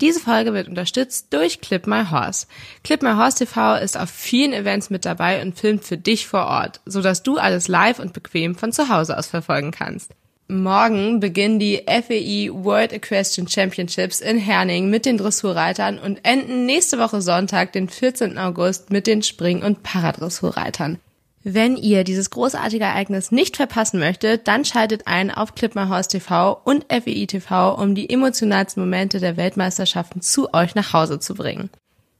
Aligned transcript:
Diese 0.00 0.20
Folge 0.20 0.54
wird 0.54 0.68
unterstützt 0.68 1.26
durch 1.30 1.60
Clip 1.60 1.84
My 1.88 2.04
Horse. 2.08 2.46
Clip 2.84 3.02
My 3.02 3.14
Horse 3.14 3.38
TV 3.44 3.78
ist 3.78 3.98
auf 3.98 4.08
vielen 4.08 4.52
Events 4.52 4.90
mit 4.90 5.04
dabei 5.04 5.42
und 5.42 5.58
filmt 5.58 5.82
für 5.82 5.96
dich 5.96 6.28
vor 6.28 6.46
Ort, 6.46 6.80
sodass 6.86 7.24
du 7.24 7.36
alles 7.36 7.66
live 7.66 7.98
und 7.98 8.12
bequem 8.12 8.54
von 8.54 8.70
zu 8.70 8.88
Hause 8.90 9.18
aus 9.18 9.26
verfolgen 9.26 9.72
kannst. 9.72 10.12
Morgen 10.46 11.18
beginnen 11.18 11.58
die 11.58 11.82
FEI 11.84 12.48
World 12.52 12.92
Equestrian 12.92 13.48
Championships 13.48 14.20
in 14.20 14.38
Herning 14.38 14.88
mit 14.88 15.04
den 15.04 15.18
Dressurreitern 15.18 15.98
und 15.98 16.20
enden 16.22 16.64
nächste 16.64 17.00
Woche 17.00 17.20
Sonntag, 17.20 17.72
den 17.72 17.88
14. 17.88 18.38
August, 18.38 18.90
mit 18.90 19.08
den 19.08 19.22
Spring- 19.22 19.64
und 19.64 19.82
Paradressurreitern. 19.82 21.00
Wenn 21.50 21.78
ihr 21.78 22.04
dieses 22.04 22.28
großartige 22.28 22.84
Ereignis 22.84 23.32
nicht 23.32 23.56
verpassen 23.56 23.98
möchtet, 23.98 24.46
dann 24.46 24.66
schaltet 24.66 25.06
ein 25.06 25.30
auf 25.30 25.54
Clipmerhorst 25.54 26.10
TV 26.10 26.60
und 26.62 26.84
FEI 26.92 27.24
TV, 27.26 27.74
um 27.74 27.94
die 27.94 28.10
emotionalsten 28.10 28.82
Momente 28.82 29.18
der 29.18 29.38
Weltmeisterschaften 29.38 30.20
zu 30.20 30.52
euch 30.52 30.74
nach 30.74 30.92
Hause 30.92 31.20
zu 31.20 31.34
bringen. 31.34 31.70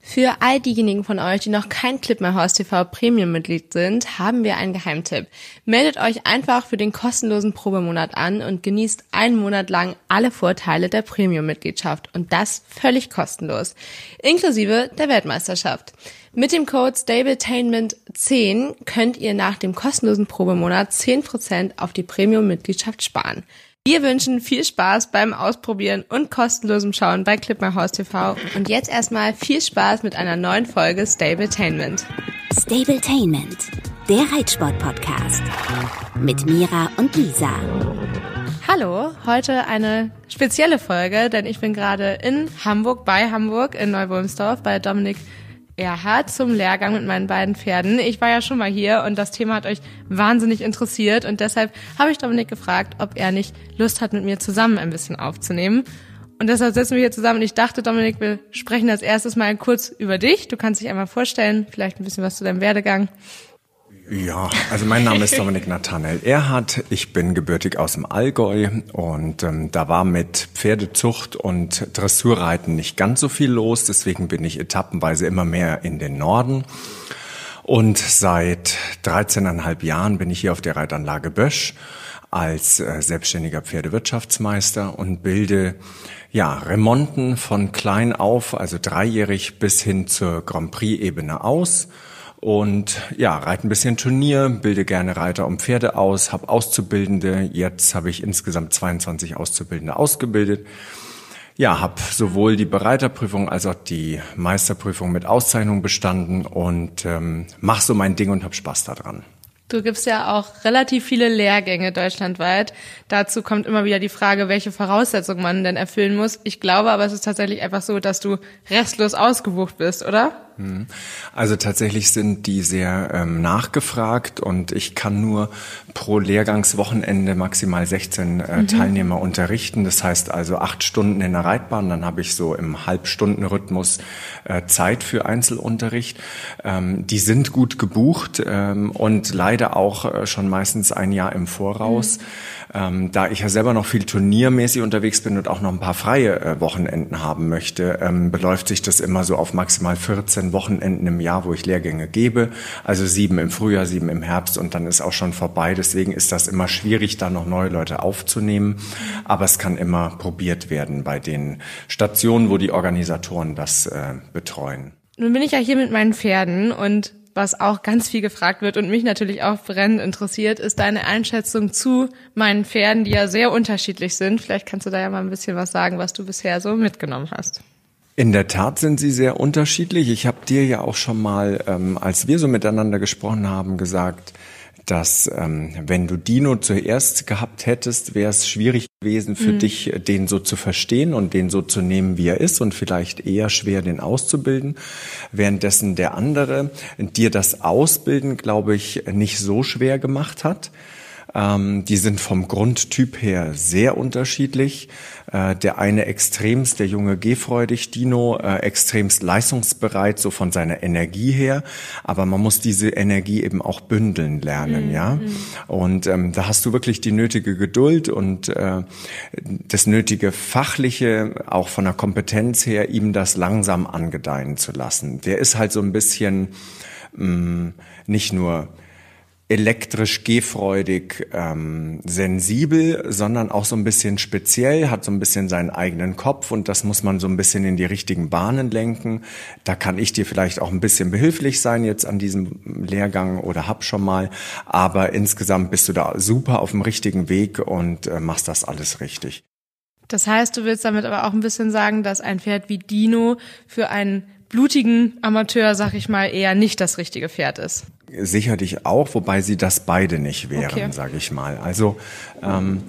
Für 0.01 0.37
all 0.41 0.59
diejenigen 0.59 1.05
von 1.05 1.19
euch, 1.19 1.41
die 1.43 1.51
noch 1.51 1.69
kein 1.69 2.01
Clipmerhaus 2.01 2.55
TV 2.55 2.85
Premium-Mitglied 2.85 3.73
sind, 3.73 4.19
haben 4.19 4.43
wir 4.43 4.57
einen 4.57 4.73
Geheimtipp. 4.73 5.27
Meldet 5.67 5.99
euch 5.99 6.27
einfach 6.27 6.65
für 6.65 6.77
den 6.77 6.93
kostenlosen 6.93 7.53
Probemonat 7.53 8.17
an 8.17 8.41
und 8.41 8.63
genießt 8.63 9.05
einen 9.11 9.37
Monat 9.37 9.69
lang 9.69 9.97
alle 10.09 10.31
Vorteile 10.31 10.89
der 10.89 11.03
Premium-Mitgliedschaft 11.03 12.09
und 12.15 12.33
das 12.33 12.63
völlig 12.69 13.11
kostenlos, 13.11 13.75
inklusive 14.23 14.91
der 14.97 15.09
Weltmeisterschaft. 15.09 15.93
Mit 16.33 16.53
dem 16.53 16.67
Code 16.67 16.97
STABLETAINMENT10 16.97 18.85
könnt 18.85 19.17
ihr 19.17 19.35
nach 19.35 19.59
dem 19.59 19.75
kostenlosen 19.75 20.27
Probemonat 20.27 20.91
10% 20.91 21.73
auf 21.77 21.93
die 21.93 22.03
Premium-Mitgliedschaft 22.03 23.03
sparen. 23.03 23.43
Wir 23.87 24.03
wünschen 24.03 24.41
viel 24.41 24.65
Spaß 24.65 25.11
beim 25.13 25.33
Ausprobieren 25.33 26.05
und 26.09 26.31
kostenlosem 26.31 26.93
Schauen 26.93 27.25
bei 27.25 27.37
Clip 27.37 27.61
My 27.61 27.73
Horse 27.73 27.95
TV. 27.95 28.37
Und 28.55 28.69
jetzt 28.69 28.91
erstmal 28.91 29.33
viel 29.33 29.63
Spaß 29.63 30.03
mit 30.03 30.15
einer 30.15 30.37
neuen 30.37 30.67
Folge 30.67 31.07
Stabletainment. 31.07 32.05
Stabletainment, 32.61 33.57
der 34.09 34.25
Reitsport-Podcast. 34.31 35.43
Mit 36.17 36.45
Mira 36.45 36.91
und 36.99 37.17
Lisa. 37.17 37.51
Hallo, 38.67 39.13
heute 39.25 39.67
eine 39.67 40.11
spezielle 40.29 40.79
Folge, 40.79 41.31
denn 41.31 41.47
ich 41.47 41.59
bin 41.59 41.73
gerade 41.73 42.19
in 42.23 42.51
Hamburg, 42.65 43.07
bei 43.07 43.31
Hamburg, 43.31 43.75
in 43.75 43.91
Neuwolmsdorf, 43.91 44.63
bei 44.63 44.79
Dominik 44.79 45.17
Erhard 45.79 46.31
zum 46.31 46.53
Lehrgang 46.53 46.93
mit 46.93 47.05
meinen 47.07 47.27
beiden 47.27 47.55
Pferden. 47.55 47.99
Ich 47.99 48.21
war 48.21 48.29
ja 48.29 48.43
schon 48.43 48.59
mal 48.59 48.71
hier 48.71 49.05
und 49.07 49.17
das 49.17 49.31
Thema 49.31 49.55
hat 49.55 49.67
euch 49.67 49.79
wahnsinnig 50.09 50.61
interessiert 50.61 51.25
und 51.25 51.41
deshalb 51.41 51.73
habe 51.99 52.11
ich 52.11 52.19
Dominik 52.19 52.49
gefragt, 52.49 52.97
ob 52.99 53.13
er 53.15 53.33
nicht 53.33 53.55
Lust 53.77 54.01
hat, 54.01 54.13
mit 54.13 54.25
mir 54.25 54.39
zusammen 54.39 54.79
ein 54.79 54.91
bisschen 54.91 55.17
aufzunehmen. 55.17 55.85
Und 56.41 56.49
deshalb 56.49 56.75
setzen 56.75 56.95
wir 56.95 57.01
hier 57.01 57.11
zusammen 57.11 57.39
und 57.39 57.45
ich 57.45 57.55
dachte, 57.55 57.83
Dominik, 57.83 58.21
wir 58.21 58.39
sprechen 58.51 58.89
als 58.91 59.03
erstes 59.03 59.35
mal 59.35 59.57
kurz 59.57 59.89
über 59.89 60.19
dich. 60.19 60.47
Du 60.47 60.57
kannst 60.57 60.81
dich 60.81 60.89
einmal 60.89 61.09
vorstellen, 61.09 61.67
vielleicht 61.69 61.99
ein 61.99 62.05
bisschen 62.05 62.23
was 62.23 62.37
zu 62.37 62.45
deinem 62.45 62.61
Werdegang. 62.61 63.09
Ja, 64.11 64.49
also 64.71 64.87
mein 64.87 65.05
Name 65.05 65.25
ist 65.25 65.39
Dominik 65.39 65.67
Nathanael 65.69 66.21
Erhardt. 66.25 66.83
Ich 66.89 67.13
bin 67.13 67.35
gebürtig 67.35 67.79
aus 67.79 67.93
dem 67.93 68.07
Allgäu 68.07 68.69
und 68.95 69.43
ähm, 69.43 69.71
da 69.71 69.89
war 69.89 70.05
mit 70.05 70.49
Pferdezucht 70.55 71.37
und 71.37 71.89
Dressurreiten 71.93 72.75
nicht 72.75 72.97
ganz 72.97 73.21
so 73.21 73.29
viel 73.29 73.51
los. 73.51 73.85
Deswegen 73.85 74.29
bin 74.29 74.45
ich 74.45 74.59
etappenweise 74.59 75.27
immer 75.27 75.45
mehr 75.45 75.85
in 75.85 75.99
den 75.99 76.17
Norden. 76.17 76.65
Und 77.65 77.99
seit 77.99 78.79
13,5 79.05 79.85
Jahren 79.85 80.17
bin 80.17 80.31
ich 80.31 80.41
hier 80.41 80.53
auf 80.53 80.63
der 80.63 80.77
Reitanlage 80.77 81.31
Bösch 81.31 81.75
als 82.31 82.81
äh, 82.81 83.03
selbstständiger 83.03 83.61
Pferdewirtschaftsmeister 83.61 84.99
und 84.99 85.23
bilde 85.23 85.75
ja 86.33 86.55
Remonten 86.55 87.37
von 87.37 87.73
klein 87.73 88.15
auf, 88.15 88.59
also 88.59 88.79
dreijährig 88.81 89.59
bis 89.59 89.83
hin 89.83 90.07
zur 90.07 90.47
Grand 90.47 90.71
Prix 90.71 91.03
Ebene 91.03 91.45
aus 91.45 91.89
und 92.41 93.03
ja, 93.17 93.37
reite 93.37 93.67
ein 93.67 93.69
bisschen 93.69 93.97
Turnier, 93.97 94.49
bilde 94.49 94.85
gerne 94.85 95.17
Reiter 95.17 95.47
und 95.47 95.61
Pferde 95.61 95.97
aus, 95.97 96.33
habe 96.33 96.49
Auszubildende. 96.49 97.51
Jetzt 97.53 97.97
habe 97.97 98.11
ich 98.11 98.23
insgesamt 98.23 98.73
22 98.73 99.37
Auszubildende 99.37 99.97
ausgebildet. 99.97 100.65
Ja, 101.57 101.81
habe 101.81 102.01
sowohl 102.13 102.55
die 102.55 102.65
Bereiterprüfung 102.65 103.49
als 103.49 103.67
auch 103.67 103.75
die 103.75 104.21
Meisterprüfung 104.37 105.11
mit 105.11 105.27
Auszeichnung 105.27 105.83
bestanden 105.83 106.47
und 106.47 107.05
ähm, 107.05 107.47
mache 107.59 107.83
so 107.83 107.95
mein 107.95 108.15
Ding 108.15 108.31
und 108.31 108.45
habe 108.45 108.55
Spaß 108.55 108.85
daran. 108.85 109.25
Du 109.69 109.83
gibst 109.83 110.07
ja 110.07 110.39
auch 110.39 110.65
relativ 110.65 111.05
viele 111.05 111.29
Lehrgänge 111.29 111.91
deutschlandweit. 111.91 112.73
Dazu 113.09 113.43
kommt 113.43 113.67
immer 113.67 113.85
wieder 113.85 113.99
die 113.99 114.09
Frage, 114.09 114.49
welche 114.49 114.71
Voraussetzungen 114.71 115.43
man 115.43 115.65
denn 115.65 115.77
erfüllen 115.77 116.17
muss. 116.17 116.39
Ich 116.45 116.61
glaube 116.61 116.93
aber, 116.93 117.05
es 117.05 117.13
ist 117.13 117.25
tatsächlich 117.25 117.63
einfach 117.63 117.83
so, 117.83 117.99
dass 117.99 118.21
du 118.21 118.39
restlos 118.71 119.15
ausgebucht 119.15 119.77
bist, 119.77 120.07
oder? 120.07 120.48
Mhm. 120.59 120.87
Also 121.35 121.57
tatsächlich 121.57 122.11
sind 122.11 122.47
die 122.47 122.63
sehr 122.63 123.11
ähm, 123.15 123.41
nachgefragt 123.41 124.41
und 124.41 124.73
ich 124.73 124.95
kann 124.95 125.21
nur 125.21 125.51
pro 125.95 126.19
Lehrgangswochenende 126.19 127.35
maximal 127.35 127.87
16 127.87 128.41
äh, 128.41 128.57
mhm. 128.57 128.67
Teilnehmer 128.67 129.21
unterrichten. 129.21 129.85
Das 129.85 130.03
heißt 130.03 130.31
also 130.31 130.59
acht 130.59 130.83
Stunden 130.83 131.21
in 131.21 131.33
der 131.33 131.45
Reitbahn, 131.45 131.89
dann 131.89 132.05
habe 132.05 132.21
ich 132.21 132.35
so 132.35 132.55
im 132.55 132.87
Halbstundenrhythmus 132.87 133.99
äh, 134.45 134.67
Zeit 134.67 135.05
für 135.05 135.27
Einzelunterricht. 135.27 136.19
Ähm, 136.65 137.07
die 137.07 137.21
sind 137.21 137.53
gut 137.53 137.79
gebucht 137.79 138.43
ähm, 138.45 138.91
und 138.91 139.33
leider 139.33 139.77
auch 139.77 140.13
äh, 140.13 140.27
schon 140.27 140.49
meistens 140.49 140.91
ein 140.91 141.13
Jahr 141.13 141.33
im 141.33 141.47
Voraus. 141.47 142.19
Mhm. 142.19 142.23
Ähm, 142.75 143.13
da 143.13 143.29
ich 143.29 143.41
ja 143.41 143.49
selber 143.49 143.73
noch 143.73 143.87
viel 143.87 144.05
turniermäßig 144.05 144.83
unterwegs 144.83 145.23
bin 145.23 145.39
und 145.39 145.49
auch 145.49 145.63
noch 145.63 145.73
ein 145.73 145.81
paar 145.81 145.95
freie 145.95 146.39
äh, 146.41 146.61
Wochenenden 146.61 147.23
haben 147.23 147.49
möchte, 147.49 148.01
ähm, 148.03 148.31
beläuft 148.31 148.69
sich 148.69 148.83
das 148.83 149.01
immer 149.01 149.25
so 149.25 149.37
auf 149.37 149.55
maximal 149.55 149.97
14 149.97 150.48
Wochenenden 150.53 151.07
im 151.07 151.21
Jahr, 151.21 151.45
wo 151.45 151.53
ich 151.53 151.67
Lehrgänge 151.67 152.09
gebe. 152.09 152.51
Also 152.85 153.07
sieben 153.07 153.39
im 153.39 153.51
Frühjahr, 153.51 153.87
sieben 153.87 154.09
im 154.09 154.23
Herbst 154.23 154.59
und 154.59 154.75
dann 154.75 154.87
ist 154.87 155.01
auch 155.01 155.13
schon 155.13 155.33
vorbei. 155.33 155.75
Deswegen 155.75 156.13
ist 156.13 156.33
das 156.33 156.49
immer 156.49 156.69
schwierig, 156.69 157.17
da 157.17 157.31
noch 157.31 157.47
neue 157.47 157.69
Leute 157.69 158.03
aufzunehmen. 158.03 158.77
Aber 159.25 159.45
es 159.45 159.59
kann 159.59 159.77
immer 159.77 160.17
probiert 160.19 160.71
werden 160.71 161.05
bei 161.05 161.19
den 161.19 161.63
Stationen, 161.89 162.51
wo 162.51 162.59
die 162.59 162.71
Organisatoren 162.71 163.55
das 163.55 163.87
äh, 163.87 164.15
betreuen. 164.33 164.93
Nun 165.17 165.33
bin 165.33 165.43
ich 165.43 165.53
ja 165.53 165.59
hier 165.59 165.77
mit 165.77 165.91
meinen 165.91 166.15
Pferden 166.15 166.71
und 166.71 167.13
was 167.39 167.59
auch 167.59 167.83
ganz 167.83 168.09
viel 168.09 168.21
gefragt 168.21 168.63
wird 168.63 168.77
und 168.77 168.91
mich 168.91 169.05
natürlich 169.05 169.43
auch 169.43 169.63
brennend 169.63 170.01
interessiert, 170.01 170.59
ist 170.59 170.81
deine 170.81 171.07
Einschätzung 171.07 171.73
zu 171.73 172.09
meinen 172.35 172.65
Pferden, 172.65 173.05
die 173.05 173.13
ja 173.13 173.29
sehr 173.29 173.53
unterschiedlich 173.53 174.17
sind. 174.17 174.41
Vielleicht 174.41 174.67
kannst 174.67 174.87
du 174.87 174.91
da 174.91 175.01
ja 175.01 175.09
mal 175.09 175.21
ein 175.21 175.31
bisschen 175.31 175.57
was 175.57 175.71
sagen, 175.71 175.99
was 175.99 176.13
du 176.13 176.27
bisher 176.27 176.61
so 176.61 176.75
mitgenommen 176.75 177.31
hast. 177.31 177.63
In 178.19 178.33
der 178.33 178.49
Tat 178.49 178.81
sind 178.81 178.99
sie 178.99 179.13
sehr 179.13 179.39
unterschiedlich. 179.39 180.09
Ich 180.09 180.27
habe 180.27 180.39
dir 180.45 180.67
ja 180.67 180.81
auch 180.81 180.97
schon 180.97 181.23
mal, 181.23 181.63
ähm, 181.69 181.97
als 181.97 182.27
wir 182.27 182.41
so 182.41 182.49
miteinander 182.49 182.99
gesprochen 182.99 183.49
haben, 183.49 183.77
gesagt, 183.77 184.33
dass 184.87 185.31
ähm, 185.33 185.73
wenn 185.87 186.09
du 186.09 186.17
Dino 186.17 186.57
zuerst 186.57 187.29
gehabt 187.29 187.67
hättest, 187.67 188.17
wäre 188.17 188.31
es 188.31 188.49
schwierig 188.49 188.89
gewesen 189.01 189.37
für 189.37 189.53
mhm. 189.53 189.59
dich, 189.61 189.93
den 190.09 190.27
so 190.27 190.41
zu 190.41 190.57
verstehen 190.57 191.15
und 191.15 191.33
den 191.33 191.49
so 191.49 191.63
zu 191.63 191.81
nehmen, 191.81 192.19
wie 192.19 192.27
er 192.27 192.41
ist 192.41 192.61
und 192.61 192.75
vielleicht 192.75 193.25
eher 193.25 193.51
schwer, 193.51 193.83
den 193.83 194.01
auszubilden. 194.01 194.75
Währenddessen 195.31 195.95
der 195.95 196.15
andere 196.15 196.71
dir 196.99 197.31
das 197.31 197.61
Ausbilden, 197.61 198.37
glaube 198.37 198.75
ich, 198.75 199.05
nicht 199.13 199.39
so 199.39 199.63
schwer 199.63 200.01
gemacht 200.01 200.43
hat. 200.43 200.73
Ähm, 201.39 201.85
die 201.85 201.97
sind 201.97 202.21
vom 202.21 202.49
Grundtyp 202.49 203.23
her 203.23 203.55
sehr 203.55 203.97
unterschiedlich. 203.97 204.89
Äh, 205.31 205.55
der 205.55 205.79
eine 205.79 206.07
extremst, 206.07 206.81
der 206.81 206.87
junge 206.87 207.17
gehfreudig 207.17 207.93
Dino, 207.93 208.39
äh, 208.39 208.57
extremst 208.57 209.23
leistungsbereit, 209.23 210.19
so 210.19 210.31
von 210.31 210.51
seiner 210.51 210.83
Energie 210.83 211.31
her. 211.31 211.63
Aber 212.03 212.27
man 212.27 212.41
muss 212.41 212.61
diese 212.61 212.89
Energie 212.89 213.45
eben 213.45 213.63
auch 213.63 213.81
bündeln 213.81 214.41
lernen, 214.41 214.89
mhm. 214.89 214.93
ja. 214.93 215.19
Und 215.69 216.09
ähm, 216.09 216.33
da 216.33 216.49
hast 216.49 216.67
du 216.67 216.73
wirklich 216.73 217.01
die 217.01 217.13
nötige 217.13 217.57
Geduld 217.57 218.09
und 218.09 218.49
äh, 218.49 218.83
das 219.69 219.87
nötige 219.87 220.33
fachliche, 220.33 221.45
auch 221.47 221.69
von 221.69 221.85
der 221.85 221.95
Kompetenz 221.95 222.67
her, 222.67 222.89
ihm 222.89 223.13
das 223.13 223.37
langsam 223.37 223.87
angedeihen 223.87 224.57
zu 224.57 224.73
lassen. 224.73 225.21
Der 225.21 225.39
ist 225.39 225.57
halt 225.57 225.71
so 225.71 225.81
ein 225.81 225.93
bisschen 225.93 226.49
mh, 227.13 227.27
mm, 227.27 227.75
nicht 228.07 228.33
nur 228.33 228.69
elektrisch 229.51 230.25
gehfreudig, 230.25 231.27
ähm, 231.33 232.01
sensibel, 232.05 233.05
sondern 233.09 233.51
auch 233.51 233.65
so 233.65 233.77
ein 233.77 233.85
bisschen 233.85 234.19
speziell, 234.19 234.91
hat 234.91 235.05
so 235.05 235.11
ein 235.11 235.21
bisschen 235.21 235.49
seinen 235.49 235.71
eigenen 235.71 236.17
Kopf 236.17 236.51
und 236.51 236.69
das 236.69 236.85
muss 236.85 237.03
man 237.03 237.19
so 237.19 237.27
ein 237.27 237.39
bisschen 237.39 237.65
in 237.65 237.79
die 237.79 237.87
richtigen 237.87 238.29
Bahnen 238.29 238.71
lenken. 238.71 239.23
Da 239.65 239.75
kann 239.75 239.97
ich 239.97 240.13
dir 240.13 240.27
vielleicht 240.27 240.61
auch 240.61 240.71
ein 240.71 240.81
bisschen 240.81 241.11
behilflich 241.11 241.63
sein 241.63 241.83
jetzt 241.85 242.05
an 242.05 242.19
diesem 242.19 242.61
Lehrgang 242.65 243.39
oder 243.39 243.67
hab 243.67 243.85
schon 243.85 244.03
mal, 244.03 244.29
aber 244.67 245.15
insgesamt 245.15 245.71
bist 245.71 245.89
du 245.89 245.95
da 245.95 246.13
super 246.17 246.61
auf 246.61 246.73
dem 246.73 246.83
richtigen 246.83 247.31
Weg 247.31 247.59
und 247.59 248.07
äh, 248.07 248.21
machst 248.21 248.49
das 248.49 248.65
alles 248.65 249.01
richtig. 249.01 249.45
Das 250.09 250.27
heißt, 250.27 250.57
du 250.57 250.65
willst 250.65 250.85
damit 250.85 251.07
aber 251.07 251.27
auch 251.27 251.33
ein 251.33 251.41
bisschen 251.41 251.71
sagen, 251.71 252.03
dass 252.03 252.21
ein 252.21 252.41
Pferd 252.41 252.69
wie 252.69 252.79
Dino 252.79 253.37
für 253.67 253.89
einen 253.89 254.25
blutigen 254.51 255.19
Amateur, 255.23 255.75
sag 255.75 255.95
ich 255.95 256.09
mal, 256.09 256.27
eher 256.27 256.55
nicht 256.55 256.81
das 256.81 256.99
richtige 256.99 257.29
Pferd 257.31 257.59
ist. 257.59 257.87
Sicherlich 258.17 258.87
auch, 258.87 259.15
wobei 259.15 259.43
sie 259.43 259.57
das 259.57 259.81
beide 259.81 260.19
nicht 260.19 260.51
wären, 260.51 260.73
okay. 260.73 260.89
sage 260.93 261.17
ich 261.17 261.31
mal. 261.31 261.59
Also 261.59 261.97
ähm, 262.43 262.83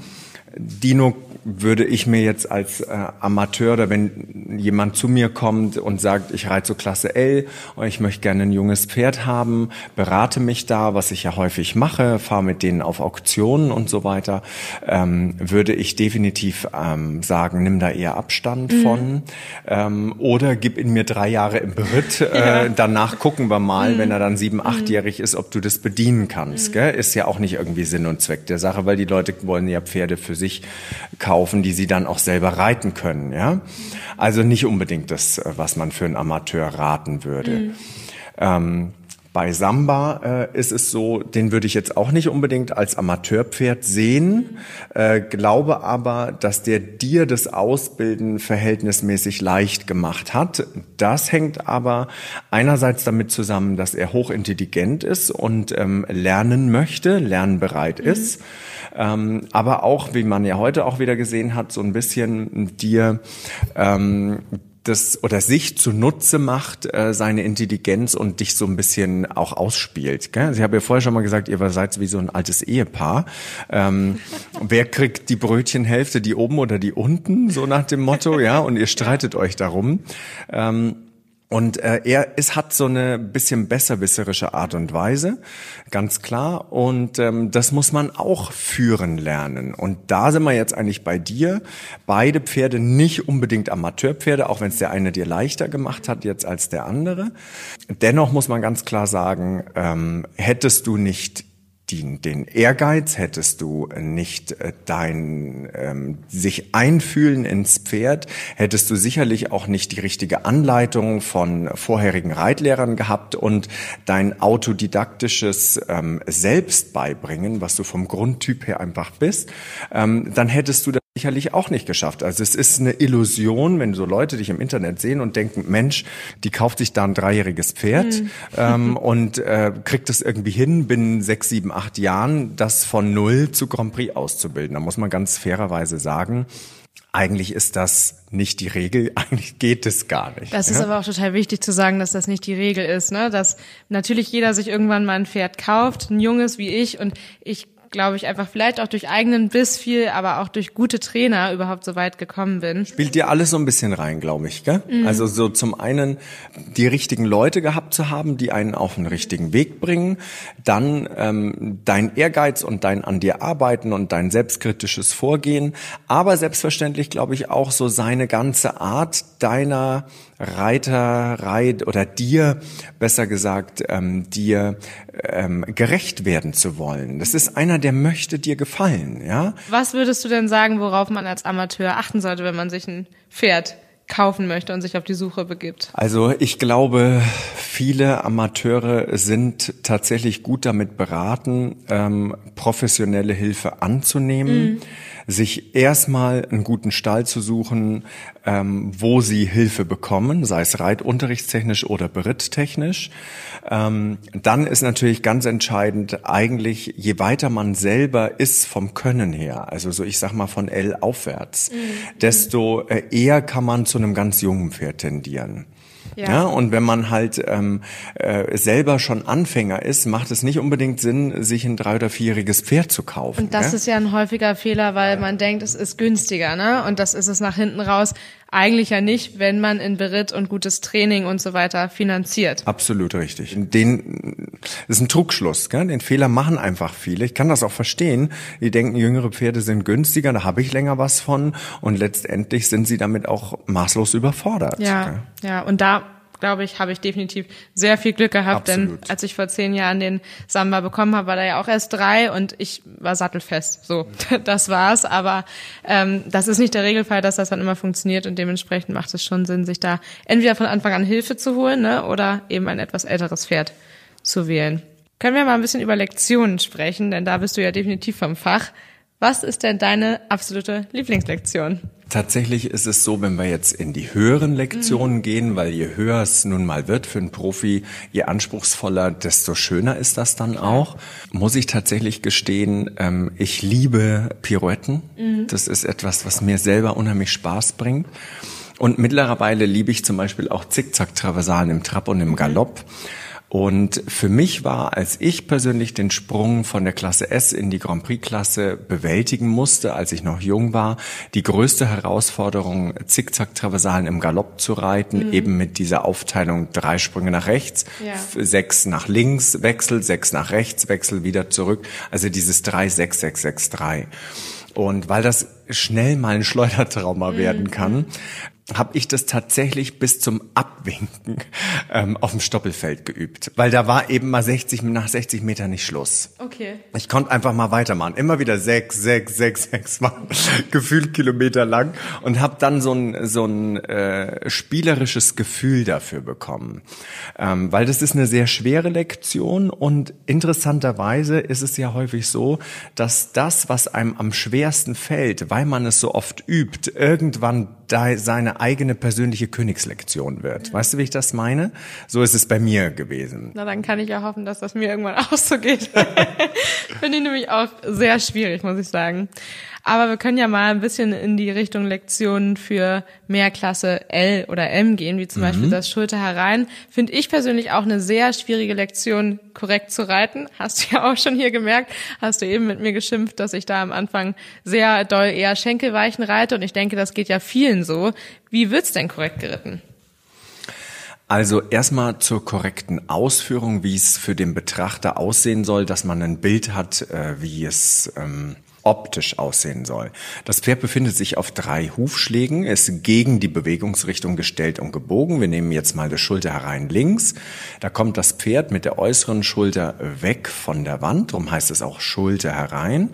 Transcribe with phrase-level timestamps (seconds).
[0.56, 6.02] Dino würde ich mir jetzt als äh, Amateur oder wenn jemand zu mir kommt und
[6.02, 10.40] sagt, ich reite so Klasse L und ich möchte gerne ein junges Pferd haben, berate
[10.40, 14.44] mich da, was ich ja häufig mache, fahre mit denen auf Auktionen und so weiter,
[14.86, 18.82] ähm, würde ich definitiv ähm, sagen, nimm da eher Abstand mhm.
[18.82, 19.24] von
[19.68, 22.20] ähm, oder gib in mir drei Jahre im Beritt.
[22.30, 22.70] Äh, ja.
[22.70, 23.98] Danach gucken wir mal, mhm.
[23.98, 24.68] wenn er dann sieben, mhm.
[24.68, 26.70] achtjährig ist, ob du das bedienen kannst.
[26.70, 26.74] Mhm.
[26.74, 26.96] Gell?
[26.96, 29.82] Ist ja auch nicht irgendwie Sinn und Zweck der Sache, weil die Leute wollen ja
[29.82, 30.62] Pferde für sich
[31.18, 31.29] kaufen,
[31.64, 33.32] die sie dann auch selber reiten können.
[33.32, 33.62] Ja,
[34.18, 37.52] also nicht unbedingt das, was man für einen Amateur raten würde.
[37.52, 37.74] Mhm.
[38.38, 38.94] Ähm,
[39.32, 43.84] bei Samba äh, ist es so, den würde ich jetzt auch nicht unbedingt als Amateurpferd
[43.84, 44.58] sehen,
[44.96, 50.66] äh, glaube aber, dass der dir das Ausbilden verhältnismäßig leicht gemacht hat.
[50.98, 52.08] Das hängt aber
[52.50, 58.12] einerseits damit zusammen, dass er hochintelligent ist und ähm, lernen möchte, lernbereit mhm.
[58.12, 58.42] ist.
[58.96, 63.20] Ähm, aber auch, wie man ja heute auch wieder gesehen hat, so ein bisschen dir
[63.76, 64.40] ähm,
[64.90, 70.34] das oder sich zunutze macht, äh, seine Intelligenz und dich so ein bisschen auch ausspielt.
[70.34, 70.54] Gell?
[70.54, 73.26] Sie haben ja vorher schon mal gesagt, ihr seid wie so ein altes Ehepaar.
[73.70, 74.20] Ähm,
[74.62, 78.78] wer kriegt die Brötchenhälfte, die oben oder die unten, so nach dem Motto, ja, und
[78.78, 80.00] ihr streitet euch darum.
[80.52, 80.96] Ähm,
[81.52, 85.40] und äh, er es hat so eine bisschen besserwisserische Art und Weise,
[85.90, 86.72] ganz klar.
[86.72, 89.74] Und ähm, das muss man auch führen lernen.
[89.74, 91.64] Und da sind wir jetzt eigentlich bei dir.
[92.06, 96.46] Beide Pferde nicht unbedingt Amateurpferde, auch wenn es der eine dir leichter gemacht hat jetzt
[96.46, 97.32] als der andere.
[98.00, 101.49] Dennoch muss man ganz klar sagen, ähm, hättest du nicht
[101.92, 108.96] die, den Ehrgeiz, hättest du nicht äh, dein ähm, sich einfühlen ins Pferd, hättest du
[108.96, 113.68] sicherlich auch nicht die richtige Anleitung von vorherigen Reitlehrern gehabt und
[114.06, 119.50] dein autodidaktisches ähm, Selbstbeibringen, was du vom Grundtyp her einfach bist,
[119.92, 122.24] ähm, dann hättest du sicherlich auch nicht geschafft.
[122.24, 126.06] Also es ist eine Illusion, wenn so Leute dich im Internet sehen und denken, Mensch,
[126.44, 128.30] die kauft sich da ein dreijähriges Pferd mhm.
[128.58, 133.52] ähm, und äh, kriegt es irgendwie hin, binnen sechs, sieben, acht Jahren das von null
[133.52, 134.76] zu Grand Prix auszubilden.
[134.76, 136.46] Da muss man ganz fairerweise sagen,
[137.12, 140.54] eigentlich ist das nicht die Regel, eigentlich geht es gar nicht.
[140.54, 140.76] Das ja?
[140.76, 143.30] ist aber auch total wichtig zu sagen, dass das nicht die Regel ist, ne?
[143.30, 143.58] Dass
[143.90, 148.16] natürlich jeder sich irgendwann mal ein Pferd kauft, ein junges wie ich und ich glaube
[148.16, 151.96] ich, einfach vielleicht auch durch eigenen Biss viel, aber auch durch gute Trainer überhaupt so
[151.96, 152.86] weit gekommen bin.
[152.86, 154.82] Spielt dir alles so ein bisschen rein, glaube ich, gell?
[154.90, 155.08] Mhm.
[155.08, 156.18] Also so zum einen
[156.78, 160.18] die richtigen Leute gehabt zu haben, die einen auf den richtigen Weg bringen,
[160.64, 165.74] dann ähm, dein Ehrgeiz und dein an dir arbeiten und dein selbstkritisches Vorgehen,
[166.08, 170.06] aber selbstverständlich, glaube ich, auch so seine ganze Art deiner
[170.40, 172.60] Reiterei oder dir,
[172.98, 174.78] besser gesagt, ähm, dir
[175.24, 177.20] ähm, gerecht werden zu wollen.
[177.20, 179.54] Das ist einer, der möchte dir gefallen, ja.
[179.70, 183.06] Was würdest du denn sagen, worauf man als Amateur achten sollte, wenn man sich ein
[183.30, 183.76] Pferd
[184.10, 185.90] kaufen möchte und sich auf die Suche begibt?
[185.94, 187.22] Also ich glaube,
[187.56, 194.74] viele Amateure sind tatsächlich gut damit beraten, ähm, professionelle Hilfe anzunehmen.
[194.74, 194.82] Mhm
[195.30, 198.04] sich erstmal einen guten Stall zu suchen,
[198.46, 203.12] ähm, wo sie Hilfe bekommen, sei es reitunterrichtstechnisch oder beritttechnisch.
[203.70, 209.72] Ähm, dann ist natürlich ganz entscheidend eigentlich, je weiter man selber ist vom Können her,
[209.72, 212.20] also so ich sag mal von L aufwärts, mhm.
[212.22, 215.66] desto äh, eher kann man zu einem ganz jungen Pferd tendieren.
[216.16, 216.30] Ja.
[216.30, 216.44] ja.
[216.44, 217.82] und wenn man halt ähm,
[218.16, 222.62] äh, selber schon Anfänger ist, macht es nicht unbedingt Sinn, sich ein drei- oder vierjähriges
[222.62, 223.46] Pferd zu kaufen.
[223.46, 223.76] Und das ja?
[223.76, 226.84] ist ja ein häufiger Fehler, weil man denkt, es ist günstiger, ne?
[226.86, 228.14] Und das ist es nach hinten raus
[228.52, 232.64] eigentlich ja nicht, wenn man in Beritt und gutes Training und so weiter finanziert.
[232.66, 233.56] Absolut richtig.
[233.56, 235.88] Den das ist ein Trugschluss, gell?
[235.88, 237.26] Den Fehler machen einfach viele.
[237.26, 238.30] Ich kann das auch verstehen.
[238.60, 242.88] Die denken, jüngere Pferde sind günstiger, da habe ich länger was von und letztendlich sind
[242.88, 244.80] sie damit auch maßlos überfordert.
[244.80, 245.20] Ja, gell?
[245.44, 245.62] ja.
[245.62, 246.04] Und da
[246.40, 249.02] glaube ich, habe ich definitiv sehr viel Glück gehabt, Absolut.
[249.02, 251.94] denn als ich vor zehn Jahren den Samba bekommen habe, war da ja auch erst
[251.94, 253.86] drei und ich war sattelfest.
[253.86, 254.08] So,
[254.44, 255.06] das war's.
[255.06, 255.46] Aber
[255.86, 259.24] ähm, das ist nicht der Regelfall, dass das dann immer funktioniert und dementsprechend macht es
[259.24, 262.80] schon Sinn, sich da entweder von Anfang an Hilfe zu holen ne, oder eben ein
[262.80, 263.74] etwas älteres Pferd
[264.22, 264.82] zu wählen.
[265.20, 268.36] Können wir mal ein bisschen über Lektionen sprechen, denn da bist du ja definitiv vom
[268.36, 268.72] Fach.
[269.20, 271.82] Was ist denn deine absolute Lieblingslektion?
[272.10, 275.22] Tatsächlich ist es so, wenn wir jetzt in die höheren Lektionen mhm.
[275.22, 279.96] gehen, weil je höher es nun mal wird für einen Profi, je anspruchsvoller, desto schöner
[279.96, 280.98] ist das dann auch.
[281.32, 285.04] Muss ich tatsächlich gestehen, ähm, ich liebe Pirouetten.
[285.18, 285.48] Mhm.
[285.48, 288.08] Das ist etwas, was mir selber unheimlich Spaß bringt.
[288.80, 292.84] Und mittlerweile liebe ich zum Beispiel auch Zickzack-Traversalen im Trab und im Galopp.
[293.50, 297.80] Und für mich war, als ich persönlich den Sprung von der Klasse S in die
[297.80, 300.98] Grand Prix-Klasse bewältigen musste, als ich noch jung war,
[301.34, 305.34] die größte Herausforderung, Zickzack-Traversalen im Galopp zu reiten, mhm.
[305.34, 308.14] eben mit dieser Aufteilung drei Sprünge nach rechts, ja.
[308.44, 311.88] sechs nach links, Wechsel, sechs nach rechts, Wechsel wieder zurück.
[312.12, 314.06] Also dieses 3-6-6-6-3.
[314.76, 317.38] Und weil das schnell mal ein Schleudertrauma mhm.
[317.38, 318.06] werden kann,
[318.78, 321.38] habe ich das tatsächlich bis zum Abwinken
[321.92, 325.86] ähm, auf dem Stoppelfeld geübt, weil da war eben mal 60 nach 60 Metern nicht
[325.86, 326.32] Schluss.
[326.38, 326.80] Okay.
[326.96, 330.14] Ich konnte einfach mal weitermachen, immer wieder sechs, sechs, sechs, sechs Mal
[330.72, 336.82] gefühlt Kilometer lang und habe dann so ein so ein äh, spielerisches Gefühl dafür bekommen,
[337.38, 342.60] ähm, weil das ist eine sehr schwere Lektion und interessanterweise ist es ja häufig so,
[342.96, 348.18] dass das, was einem am schwersten fällt, weil man es so oft übt, irgendwann da
[348.18, 350.72] seine eigene persönliche Königslektion wird.
[350.74, 351.72] Weißt du, wie ich das meine?
[352.08, 353.52] So ist es bei mir gewesen.
[353.54, 355.84] Na, dann kann ich ja hoffen, dass das mir irgendwann auch so geht.
[357.00, 359.30] Finde ich nämlich auch sehr schwierig, muss ich sagen.
[359.90, 364.70] Aber wir können ja mal ein bisschen in die Richtung Lektionen für Mehrklasse L oder
[364.70, 365.48] M gehen, wie zum mhm.
[365.48, 366.68] Beispiel das Schulter herein.
[366.92, 370.48] Finde ich persönlich auch eine sehr schwierige Lektion, korrekt zu reiten.
[370.60, 371.92] Hast du ja auch schon hier gemerkt.
[372.22, 376.24] Hast du eben mit mir geschimpft, dass ich da am Anfang sehr doll eher Schenkelweichen
[376.24, 376.54] reite.
[376.54, 378.12] Und ich denke, das geht ja vielen so.
[378.52, 379.82] Wie wird's denn korrekt geritten?
[381.28, 386.42] Also erstmal zur korrekten Ausführung, wie es für den Betrachter aussehen soll, dass man ein
[386.42, 388.56] Bild hat, äh, wie es ähm,
[388.90, 390.10] optisch aussehen soll.
[390.46, 395.40] Das Pferd befindet sich auf drei Hufschlägen, ist gegen die Bewegungsrichtung gestellt und gebogen.
[395.42, 397.36] Wir nehmen jetzt mal das Schulter herein links.
[397.82, 401.84] Da kommt das Pferd mit der äußeren Schulter weg von der Wand, darum heißt es
[401.84, 403.12] auch Schulter herein,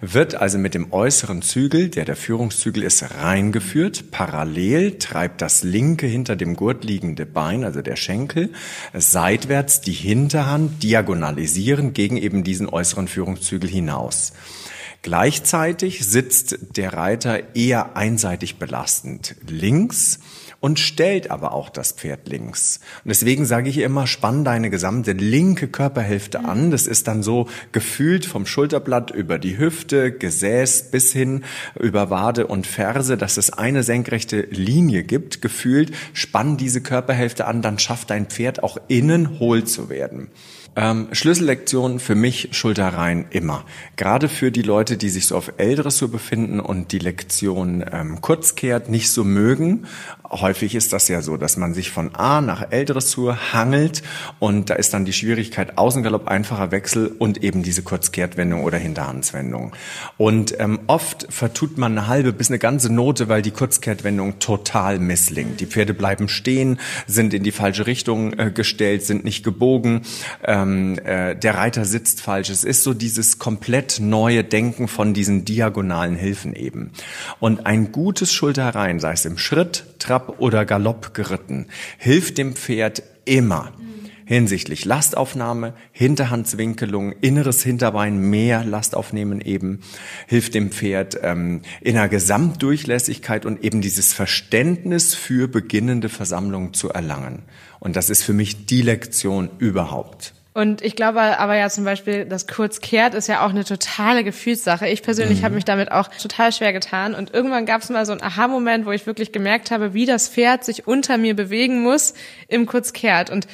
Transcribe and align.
wird 0.00 0.36
also 0.36 0.58
mit 0.58 0.74
dem 0.74 0.92
äußeren 0.92 1.42
Zügel, 1.42 1.88
der 1.88 2.04
der 2.04 2.14
Führungszügel 2.14 2.84
ist, 2.84 3.04
reingeführt. 3.20 4.12
Parallel 4.12 4.98
treibt 4.98 5.42
das 5.42 5.64
linke 5.64 6.06
hinter 6.06 6.36
dem 6.36 6.54
Gurt 6.54 6.84
liegende 6.84 7.26
Bein, 7.26 7.64
also 7.64 7.82
der 7.82 7.96
Schenkel, 7.96 8.52
seitwärts 8.94 9.80
die 9.80 9.92
Hinterhand 9.92 10.84
diagonalisieren 10.84 11.94
gegen 11.94 12.16
eben 12.16 12.44
diesen 12.44 12.68
äußeren 12.68 13.08
Führungszügel 13.08 13.68
hinaus. 13.68 14.32
Gleichzeitig 15.02 16.04
sitzt 16.04 16.58
der 16.76 16.92
Reiter 16.92 17.54
eher 17.54 17.96
einseitig 17.96 18.56
belastend 18.56 19.36
links 19.46 20.18
und 20.60 20.80
stellt 20.80 21.30
aber 21.30 21.52
auch 21.52 21.68
das 21.68 21.92
Pferd 21.92 22.28
links. 22.28 22.80
Und 23.04 23.08
deswegen 23.08 23.44
sage 23.44 23.68
ich 23.68 23.78
immer, 23.78 24.06
spann 24.06 24.44
deine 24.44 24.70
gesamte 24.70 25.12
linke 25.12 25.68
Körperhälfte 25.68 26.44
an. 26.44 26.70
Das 26.70 26.86
ist 26.86 27.08
dann 27.08 27.22
so 27.22 27.48
gefühlt 27.72 28.26
vom 28.26 28.46
Schulterblatt 28.46 29.10
über 29.10 29.38
die 29.38 29.58
Hüfte, 29.58 30.12
Gesäß 30.12 30.90
bis 30.90 31.12
hin 31.12 31.44
über 31.78 32.10
Wade 32.10 32.46
und 32.46 32.66
Ferse, 32.66 33.16
dass 33.16 33.36
es 33.36 33.52
eine 33.52 33.82
senkrechte 33.82 34.40
Linie 34.50 35.02
gibt. 35.04 35.42
Gefühlt 35.42 35.92
spann 36.12 36.56
diese 36.56 36.80
Körperhälfte 36.80 37.46
an, 37.46 37.62
dann 37.62 37.78
schafft 37.78 38.10
dein 38.10 38.26
Pferd 38.26 38.62
auch 38.62 38.78
innen 38.88 39.38
hohl 39.38 39.64
zu 39.64 39.88
werden. 39.88 40.28
Ähm, 40.78 41.08
Schlüssellektion 41.12 41.98
für 42.00 42.14
mich 42.14 42.50
Schulter 42.52 42.88
rein 42.88 43.24
immer. 43.30 43.64
Gerade 43.96 44.28
für 44.28 44.52
die 44.52 44.60
Leute, 44.60 44.98
die 44.98 45.08
sich 45.08 45.26
so 45.26 45.36
auf 45.36 45.54
L-Dressur 45.56 46.10
befinden 46.10 46.60
und 46.60 46.92
die 46.92 46.98
Lektion 46.98 47.82
ähm, 47.90 48.20
kurzkehrt 48.20 48.90
nicht 48.90 49.10
so 49.10 49.24
mögen. 49.24 49.86
Häufig 50.46 50.76
ist 50.76 50.92
das 50.92 51.08
ja 51.08 51.22
so, 51.22 51.36
dass 51.36 51.56
man 51.56 51.74
sich 51.74 51.90
von 51.90 52.14
A 52.14 52.40
nach 52.40 52.70
L-Dressur 52.70 53.52
hangelt 53.52 54.04
und 54.38 54.70
da 54.70 54.74
ist 54.74 54.94
dann 54.94 55.04
die 55.04 55.12
Schwierigkeit 55.12 55.76
Außengalopp, 55.76 56.28
einfacher 56.28 56.70
Wechsel 56.70 57.08
und 57.18 57.42
eben 57.42 57.64
diese 57.64 57.82
Kurzkehrtwendung 57.82 58.62
oder 58.62 58.78
Hinterhandswendung. 58.78 59.72
Und 60.18 60.54
ähm, 60.60 60.78
oft 60.86 61.26
vertut 61.30 61.78
man 61.78 61.98
eine 61.98 62.06
halbe 62.06 62.32
bis 62.32 62.48
eine 62.48 62.60
ganze 62.60 62.94
Note, 62.94 63.28
weil 63.28 63.42
die 63.42 63.50
Kurzkehrtwendung 63.50 64.38
total 64.38 65.00
misslingt. 65.00 65.58
Die 65.58 65.66
Pferde 65.66 65.94
bleiben 65.94 66.28
stehen, 66.28 66.78
sind 67.08 67.34
in 67.34 67.42
die 67.42 67.50
falsche 67.50 67.88
Richtung 67.88 68.32
äh, 68.34 68.52
gestellt, 68.52 69.04
sind 69.04 69.24
nicht 69.24 69.42
gebogen. 69.42 70.02
Ähm, 70.44 70.96
äh, 71.00 71.34
der 71.34 71.56
Reiter 71.56 71.84
sitzt 71.84 72.20
falsch. 72.20 72.50
Es 72.50 72.62
ist 72.62 72.84
so 72.84 72.94
dieses 72.94 73.40
komplett 73.40 73.98
neue 73.98 74.44
Denken 74.44 74.86
von 74.86 75.12
diesen 75.12 75.44
diagonalen 75.44 76.14
Hilfen 76.14 76.54
eben. 76.54 76.92
Und 77.40 77.66
ein 77.66 77.90
gutes 77.90 78.32
Schulterherein, 78.32 79.00
sei 79.00 79.10
es 79.10 79.24
im 79.24 79.38
Schritt, 79.38 79.82
Trab 79.98 80.35
oder 80.38 80.64
Galopp 80.64 81.14
geritten, 81.14 81.66
hilft 81.98 82.38
dem 82.38 82.54
Pferd 82.54 83.02
immer 83.24 83.72
hinsichtlich 84.26 84.84
Lastaufnahme, 84.84 85.72
Hinterhandswinkelung, 85.92 87.12
inneres 87.12 87.62
Hinterbein, 87.62 88.18
mehr 88.18 88.64
Last 88.64 88.94
aufnehmen 88.94 89.40
eben, 89.40 89.80
hilft 90.26 90.54
dem 90.54 90.70
Pferd 90.70 91.18
ähm, 91.22 91.62
in 91.80 91.96
einer 91.96 92.08
Gesamtdurchlässigkeit 92.08 93.46
und 93.46 93.64
eben 93.64 93.80
dieses 93.80 94.12
Verständnis 94.12 95.14
für 95.14 95.48
beginnende 95.48 96.08
Versammlungen 96.08 96.74
zu 96.74 96.90
erlangen. 96.90 97.44
Und 97.78 97.94
das 97.96 98.10
ist 98.10 98.24
für 98.24 98.32
mich 98.32 98.66
die 98.66 98.82
Lektion 98.82 99.48
überhaupt. 99.58 100.34
Und 100.56 100.80
ich 100.80 100.96
glaube 100.96 101.20
aber 101.20 101.54
ja 101.54 101.68
zum 101.68 101.84
Beispiel, 101.84 102.24
das 102.24 102.46
Kurzkehrt 102.46 103.12
ist 103.12 103.26
ja 103.26 103.44
auch 103.44 103.50
eine 103.50 103.66
totale 103.66 104.24
Gefühlssache. 104.24 104.88
Ich 104.88 105.02
persönlich 105.02 105.40
mhm. 105.40 105.44
habe 105.44 105.54
mich 105.54 105.66
damit 105.66 105.92
auch 105.92 106.08
total 106.08 106.50
schwer 106.50 106.72
getan. 106.72 107.14
Und 107.14 107.34
irgendwann 107.34 107.66
gab 107.66 107.82
es 107.82 107.90
mal 107.90 108.06
so 108.06 108.12
einen 108.12 108.22
Aha-Moment, 108.22 108.86
wo 108.86 108.92
ich 108.92 109.06
wirklich 109.06 109.32
gemerkt 109.32 109.70
habe, 109.70 109.92
wie 109.92 110.06
das 110.06 110.30
Pferd 110.30 110.64
sich 110.64 110.86
unter 110.86 111.18
mir 111.18 111.36
bewegen 111.36 111.82
muss 111.82 112.14
im 112.48 112.64
Kurzkehrt. 112.64 113.28
Und 113.28 113.46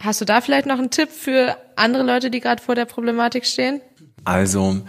hast 0.00 0.20
du 0.20 0.24
da 0.24 0.40
vielleicht 0.40 0.66
noch 0.66 0.80
einen 0.80 0.90
Tipp 0.90 1.10
für 1.12 1.56
andere 1.76 2.02
Leute, 2.02 2.28
die 2.28 2.40
gerade 2.40 2.60
vor 2.60 2.74
der 2.74 2.86
Problematik 2.86 3.46
stehen? 3.46 3.80
Also 4.24 4.80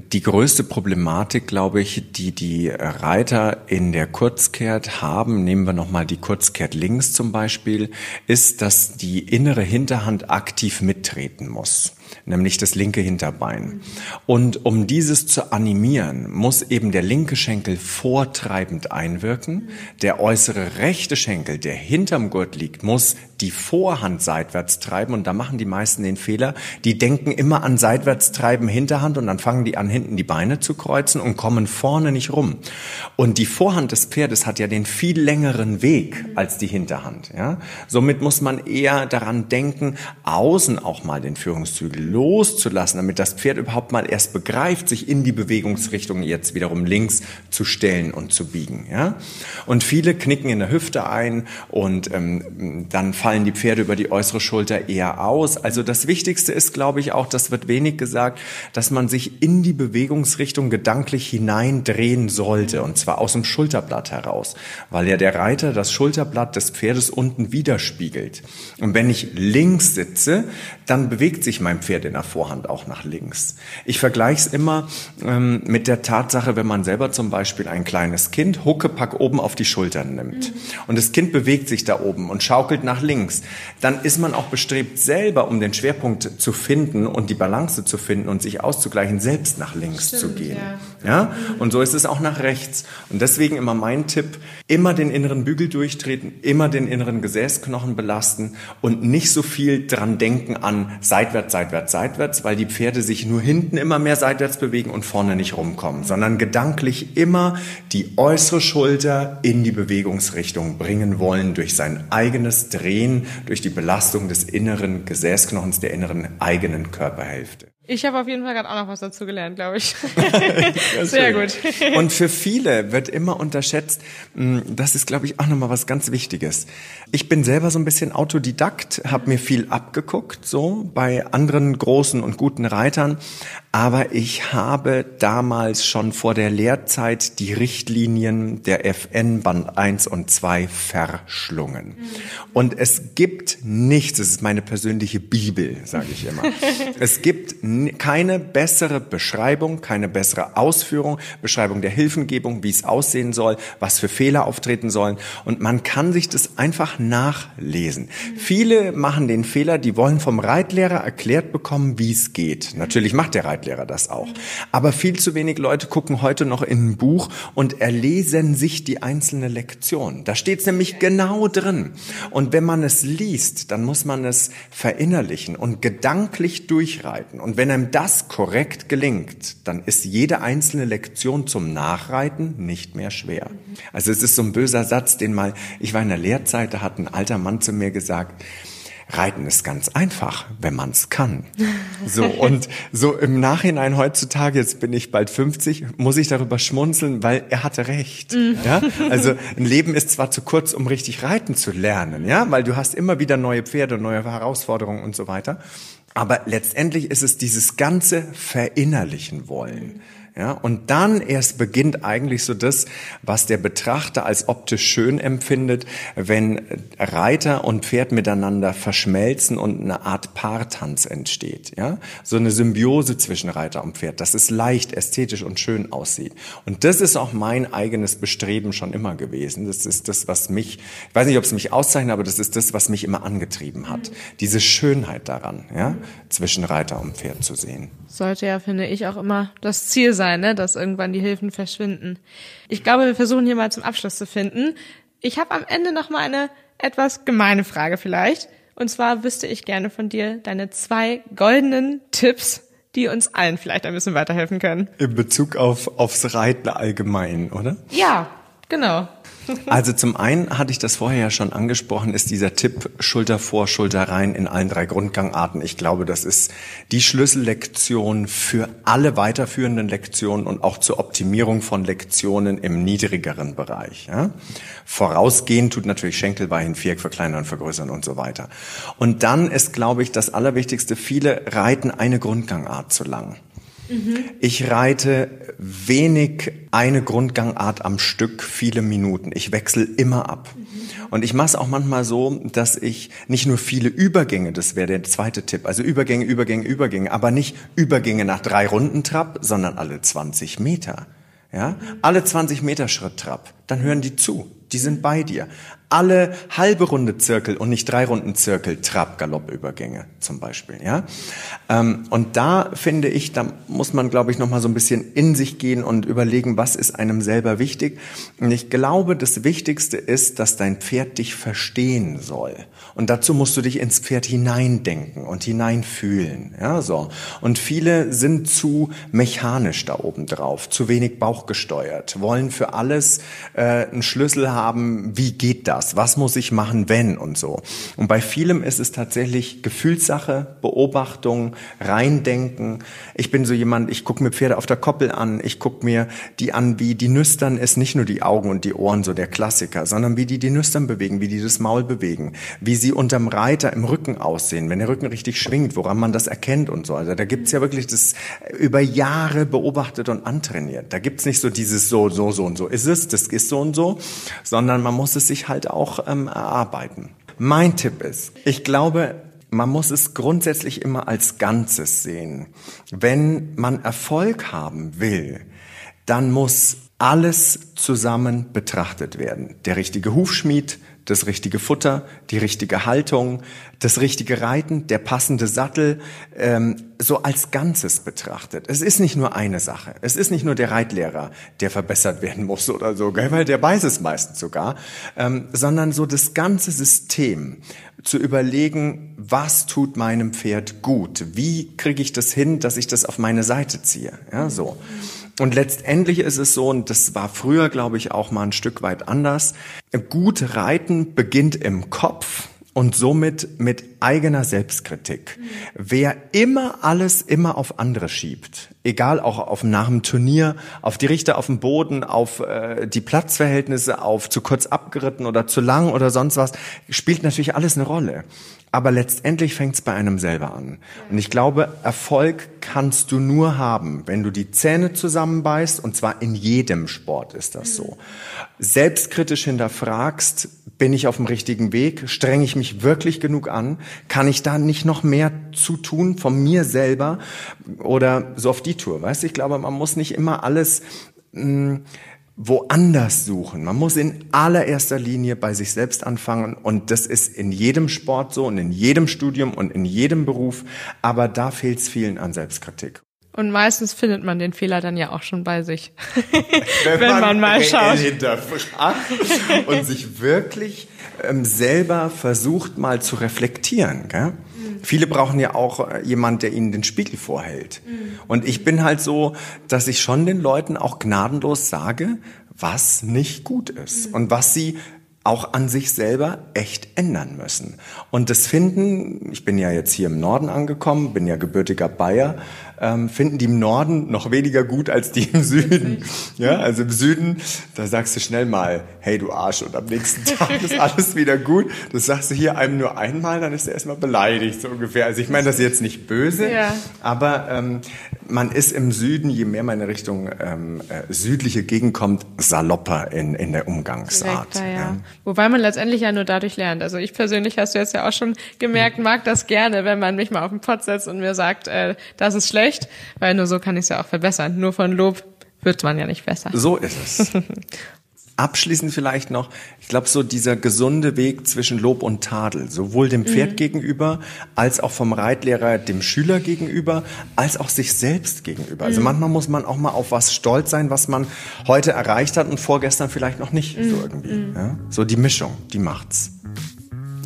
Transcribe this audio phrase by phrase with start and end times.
[0.00, 6.06] die größte Problematik, glaube ich, die die Reiter in der Kurzkehrt haben, nehmen wir nochmal
[6.06, 7.90] die Kurzkehrt links zum Beispiel,
[8.26, 13.80] ist, dass die innere Hinterhand aktiv mittreten muss nämlich das linke Hinterbein.
[14.26, 19.68] Und um dieses zu animieren, muss eben der linke Schenkel vortreibend einwirken.
[20.02, 25.14] Der äußere rechte Schenkel, der hinterm Gurt liegt, muss die Vorhand seitwärts treiben.
[25.14, 26.54] Und da machen die meisten den Fehler.
[26.84, 30.60] Die denken immer an seitwärts treiben Hinterhand und dann fangen die an, hinten die Beine
[30.60, 32.56] zu kreuzen und kommen vorne nicht rum.
[33.16, 37.30] Und die Vorhand des Pferdes hat ja den viel längeren Weg als die Hinterhand.
[37.36, 37.58] Ja?
[37.88, 43.58] Somit muss man eher daran denken, außen auch mal den Führungszügel loszulassen, damit das Pferd
[43.58, 48.46] überhaupt mal erst begreift, sich in die Bewegungsrichtung jetzt wiederum links zu stellen und zu
[48.46, 48.86] biegen.
[48.90, 49.16] Ja?
[49.66, 54.10] Und viele knicken in der Hüfte ein und ähm, dann fallen die Pferde über die
[54.10, 55.56] äußere Schulter eher aus.
[55.56, 58.38] Also das Wichtigste ist, glaube ich, auch, das wird wenig gesagt,
[58.72, 64.54] dass man sich in die Bewegungsrichtung gedanklich hineindrehen sollte und zwar aus dem Schulterblatt heraus,
[64.90, 68.42] weil ja der Reiter das Schulterblatt des Pferdes unten widerspiegelt.
[68.80, 70.44] Und wenn ich links sitze,
[70.86, 73.56] dann bewegt sich mein Pferd in der Vorhand auch nach links.
[73.84, 74.88] Ich vergleiche es immer
[75.24, 79.54] ähm, mit der Tatsache, wenn man selber zum Beispiel ein kleines Kind Huckepack oben auf
[79.54, 80.58] die Schultern nimmt mhm.
[80.88, 83.42] und das Kind bewegt sich da oben und schaukelt nach links,
[83.80, 87.98] dann ist man auch bestrebt selber, um den Schwerpunkt zu finden und die Balance zu
[87.98, 90.56] finden und sich auszugleichen, selbst nach links Stimmt, zu gehen.
[91.04, 91.08] Ja.
[91.08, 92.84] ja, und so ist es auch nach rechts.
[93.10, 98.56] Und deswegen immer mein Tipp: immer den inneren Bügel durchtreten, immer den inneren Gesäßknochen belasten
[98.80, 103.40] und nicht so viel dran denken an seitwärts, seitwärts, seitwärts, weil die Pferde sich nur
[103.40, 107.56] hinten immer mehr seitwärts bewegen und vorne nicht rumkommen, sondern gedanklich immer
[107.92, 114.28] die äußere Schulter in die Bewegungsrichtung bringen wollen durch sein eigenes Drehen, durch die Belastung
[114.28, 117.68] des inneren Gesäßknochens, der inneren eigenen Körperhälfte.
[117.88, 119.94] Ich habe auf jeden Fall gerade auch noch was dazu gelernt, glaube ich.
[121.02, 121.56] Sehr gut.
[121.96, 124.00] Und für viele wird immer unterschätzt,
[124.34, 126.66] hm, das ist, glaube ich, auch nochmal was ganz Wichtiges.
[127.12, 132.22] Ich bin selber so ein bisschen Autodidakt, habe mir viel abgeguckt, so bei anderen großen
[132.22, 133.18] und guten Reitern.
[133.70, 140.30] Aber ich habe damals schon vor der Lehrzeit die Richtlinien der FN Band 1 und
[140.30, 141.94] 2 verschlungen.
[142.52, 146.42] Und es gibt nichts, es ist meine persönliche Bibel, sage ich immer.
[146.98, 147.62] Es gibt
[147.98, 154.08] keine bessere Beschreibung, keine bessere Ausführung, Beschreibung der Hilfengebung, wie es aussehen soll, was für
[154.08, 155.16] Fehler auftreten sollen.
[155.44, 158.08] Und man kann sich das einfach nachlesen.
[158.36, 162.74] Viele machen den Fehler, die wollen vom Reitlehrer erklärt bekommen, wie es geht.
[162.76, 164.28] Natürlich macht der Reitlehrer das auch.
[164.72, 169.02] Aber viel zu wenig Leute gucken heute noch in ein Buch und erlesen sich die
[169.02, 170.24] einzelne Lektion.
[170.24, 171.92] Da steht es nämlich genau drin.
[172.30, 177.40] Und wenn man es liest, dann muss man es verinnerlichen und gedanklich durchreiten.
[177.40, 183.10] Und wenn einem das korrekt gelingt, dann ist jede einzelne Lektion zum Nachreiten nicht mehr
[183.10, 183.50] schwer.
[183.92, 186.80] Also es ist so ein böser Satz, den mal, ich war in der Lehrzeit, da
[186.80, 188.44] hat ein alter Mann zu mir gesagt,
[189.08, 191.44] Reiten ist ganz einfach, wenn man es kann.
[192.06, 197.22] So und so im Nachhinein heutzutage, jetzt bin ich bald 50, muss ich darüber schmunzeln,
[197.22, 198.32] weil er hatte recht.
[198.34, 198.58] Mhm.
[198.64, 198.82] Ja?
[199.08, 202.76] Also ein Leben ist zwar zu kurz, um richtig reiten zu lernen, ja, weil du
[202.76, 205.58] hast immer wieder neue Pferde, neue Herausforderungen und so weiter.
[206.16, 210.00] Aber letztendlich ist es dieses ganze Verinnerlichen wollen.
[210.38, 212.84] Ja, und dann erst beginnt eigentlich so das,
[213.22, 216.60] was der Betrachter als optisch schön empfindet, wenn
[216.98, 221.72] Reiter und Pferd miteinander verschmelzen und eine Art Paartanz entsteht.
[221.78, 226.34] Ja, so eine Symbiose zwischen Reiter und Pferd, dass es leicht, ästhetisch und schön aussieht.
[226.66, 229.66] Und das ist auch mein eigenes Bestreben schon immer gewesen.
[229.66, 232.56] Das ist das, was mich, ich weiß nicht, ob es mich auszeichnet, aber das ist
[232.56, 234.10] das, was mich immer angetrieben hat.
[234.40, 235.96] Diese Schönheit daran, ja,
[236.28, 240.25] zwischen Reiter und Pferd zu sehen sollte ja, finde ich, auch immer das Ziel sein,
[240.34, 242.18] ne, dass irgendwann die Hilfen verschwinden.
[242.68, 244.74] Ich glaube, wir versuchen hier mal zum Abschluss zu finden.
[245.20, 248.48] Ich habe am Ende noch mal eine etwas gemeine Frage vielleicht.
[248.74, 252.62] Und zwar wüsste ich gerne von dir deine zwei goldenen Tipps,
[252.94, 254.88] die uns allen vielleicht ein bisschen weiterhelfen können.
[254.98, 257.76] In Bezug auf aufs Reiten allgemein, oder?
[257.90, 258.28] Ja,
[258.68, 259.08] genau.
[259.66, 263.68] Also zum einen hatte ich das vorher ja schon angesprochen, ist dieser Tipp Schulter vor,
[263.68, 265.62] Schulter rein in allen drei Grundgangarten.
[265.62, 266.52] Ich glaube, das ist
[266.92, 274.06] die Schlüssellektion für alle weiterführenden Lektionen und auch zur Optimierung von Lektionen im niedrigeren Bereich.
[274.06, 274.30] Ja?
[274.84, 278.48] Vorausgehend tut natürlich Schenkelbein, Viereck verkleinern, vergrößern und so weiter.
[278.98, 283.36] Und dann ist, glaube ich, das Allerwichtigste, viele reiten eine Grundgangart zu lang.
[284.40, 289.30] Ich reite wenig eine Grundgangart am Stück, viele Minuten.
[289.34, 290.54] Ich wechsle immer ab.
[290.56, 291.06] Mhm.
[291.10, 294.86] Und ich mache es auch manchmal so, dass ich nicht nur viele Übergänge, das wäre
[294.86, 299.78] der zweite Tipp, also Übergänge, Übergänge, Übergänge, aber nicht Übergänge nach drei Runden Trab, sondern
[299.78, 301.06] alle 20 Meter.
[301.52, 303.54] Ja, alle 20 Meter Schritt Trab.
[303.66, 304.50] Dann hören die zu.
[304.72, 305.46] Die sind bei dir
[305.88, 310.80] alle halbe Runde Zirkel und nicht drei Runden Zirkel Trab-Galopp-Übergänge zum Beispiel.
[310.84, 311.04] Ja?
[311.68, 315.12] Ähm, und da finde ich, da muss man, glaube ich, noch mal so ein bisschen
[315.14, 317.98] in sich gehen und überlegen, was ist einem selber wichtig.
[318.40, 322.54] Und ich glaube, das Wichtigste ist, dass dein Pferd dich verstehen soll.
[322.96, 326.54] Und dazu musst du dich ins Pferd hineindenken und hineinfühlen.
[326.60, 327.10] Ja, so.
[327.42, 333.20] Und viele sind zu mechanisch da oben drauf, zu wenig bauchgesteuert, wollen für alles
[333.52, 335.75] äh, einen Schlüssel haben, wie geht das?
[335.96, 337.60] Was muss ich machen, wenn und so.
[337.96, 342.80] Und bei vielem ist es tatsächlich Gefühlssache, Beobachtung, reindenken.
[343.14, 346.08] Ich bin so jemand, ich gucke mir Pferde auf der Koppel an, ich gucke mir
[346.40, 349.26] die an, wie die nüstern ist, nicht nur die Augen und die Ohren, so der
[349.26, 353.28] Klassiker, sondern wie die die Nüstern bewegen, wie die das Maul bewegen, wie sie unterm
[353.28, 356.94] Reiter im Rücken aussehen, wenn der Rücken richtig schwingt, woran man das erkennt und so.
[356.94, 358.14] Also da gibt's ja wirklich das
[358.58, 360.92] über Jahre beobachtet und antrainiert.
[360.92, 363.60] Da gibt's nicht so dieses so, so, so und so ist es, das ist so
[363.60, 363.98] und so,
[364.42, 367.10] sondern man muss es sich halt auch ähm, erarbeiten.
[367.38, 372.48] Mein Tipp ist, ich glaube, man muss es grundsätzlich immer als Ganzes sehen.
[372.90, 375.40] Wenn man Erfolg haben will,
[376.06, 379.56] dann muss alles zusammen betrachtet werden.
[379.64, 383.42] Der richtige Hufschmied, das richtige Futter, die richtige Haltung,
[383.78, 386.00] das richtige Reiten, der passende Sattel,
[386.36, 388.66] ähm, so als Ganzes betrachtet.
[388.68, 389.94] Es ist nicht nur eine Sache.
[390.02, 393.84] Es ist nicht nur der Reitlehrer, der verbessert werden muss oder so, weil der weiß
[393.84, 394.76] es meistens sogar,
[395.16, 397.58] ähm, sondern so das ganze System
[398.02, 401.24] zu überlegen, was tut meinem Pferd gut?
[401.34, 404.12] Wie kriege ich das hin, dass ich das auf meine Seite ziehe?
[404.32, 404.76] Ja, so.
[405.38, 408.80] Und letztendlich ist es so, und das war früher, glaube ich, auch mal ein Stück
[408.82, 409.54] weit anders,
[410.08, 415.38] gut reiten beginnt im Kopf und somit mit eigener Selbstkritik.
[415.38, 415.44] Mhm.
[415.74, 421.06] Wer immer alles immer auf andere schiebt, egal auch auf nach dem Turnier, auf die
[421.06, 425.90] Richter auf dem Boden, auf äh, die Platzverhältnisse, auf zu kurz abgeritten oder zu lang
[425.90, 426.52] oder sonst was,
[426.90, 428.24] spielt natürlich alles eine Rolle.
[428.76, 430.76] Aber letztendlich fängt es bei einem selber an.
[431.10, 436.20] Und ich glaube, Erfolg kannst du nur haben, wenn du die Zähne zusammenbeißt, und zwar
[436.20, 437.96] in jedem Sport ist das so.
[438.58, 442.10] Selbstkritisch hinterfragst, bin ich auf dem richtigen Weg?
[442.10, 443.78] Strenge ich mich wirklich genug an?
[444.08, 447.18] Kann ich da nicht noch mehr zu tun von mir selber?
[447.78, 449.26] Oder so auf die Tour, weißt du?
[449.26, 450.82] Ich glaube, man muss nicht immer alles
[451.32, 451.82] mh, hm,
[452.36, 453.64] woanders suchen.
[453.64, 458.34] Man muss in allererster Linie bei sich selbst anfangen und das ist in jedem Sport
[458.34, 460.64] so und in jedem Studium und in jedem Beruf,
[461.00, 463.02] aber da fehlt es vielen an Selbstkritik.
[463.32, 465.92] Und meistens findet man den Fehler dann ja auch schon bei sich,
[466.84, 467.98] wenn, wenn man, man, mal schaut.
[467.98, 468.96] Hinterfragt
[469.66, 470.88] und sich wirklich
[471.22, 474.08] ähm, selber versucht mal zu reflektieren.
[474.08, 474.32] Gell?
[474.76, 474.84] Mhm.
[474.84, 477.82] Viele brauchen ja auch äh, jemand, der ihnen den Spiegel vorhält.
[477.86, 478.18] Mhm.
[478.28, 479.34] Und ich bin halt so,
[479.68, 482.18] dass ich schon den Leuten auch gnadenlos sage,
[482.58, 484.14] was nicht gut ist mhm.
[484.14, 484.78] und was sie
[485.26, 487.74] auch an sich selber echt ändern müssen.
[488.10, 492.36] Und das finden, ich bin ja jetzt hier im Norden angekommen, bin ja gebürtiger Bayer,
[492.80, 496.04] ähm, finden die im Norden noch weniger gut als die im Süden.
[496.36, 497.38] Ja, also im Süden,
[497.74, 501.38] da sagst du schnell mal, hey du Arsch, und am nächsten Tag ist alles wieder
[501.38, 501.66] gut.
[501.92, 505.06] Das sagst du hier einem nur einmal, dann ist er erstmal beleidigt, so ungefähr.
[505.06, 506.72] Also ich meine das jetzt nicht böse, ja.
[507.00, 507.80] aber ähm,
[508.28, 513.12] man ist im Süden, je mehr man in Richtung ähm, äh, südliche Gegend kommt, salopper
[513.12, 514.54] in, in der Umgangsart.
[514.54, 514.78] Direkter, ja.
[514.78, 514.96] ja.
[515.24, 516.82] Wobei man letztendlich ja nur dadurch lernt.
[516.82, 520.16] Also ich persönlich, hast du jetzt ja auch schon gemerkt, mag das gerne, wenn man
[520.16, 523.46] mich mal auf den Pott setzt und mir sagt, äh, das ist schlecht, weil nur
[523.46, 524.58] so kann ich es ja auch verbessern.
[524.58, 525.22] Nur von Lob
[525.62, 526.50] wird man ja nicht besser.
[526.52, 527.32] So ist es.
[528.38, 529.48] Abschließend vielleicht noch,
[529.80, 533.56] ich glaube, so dieser gesunde Weg zwischen Lob und Tadel, sowohl dem Pferd mhm.
[533.56, 534.20] gegenüber,
[534.54, 537.02] als auch vom Reitlehrer dem Schüler gegenüber,
[537.34, 538.84] als auch sich selbst gegenüber.
[538.84, 539.04] Also mhm.
[539.04, 541.26] manchmal muss man auch mal auf was stolz sein, was man
[541.66, 543.90] heute erreicht hat und vorgestern vielleicht noch nicht, mhm.
[543.90, 544.34] so irgendwie.
[544.34, 544.54] Mhm.
[544.54, 544.78] Ja?
[544.90, 546.32] So die Mischung, die macht's.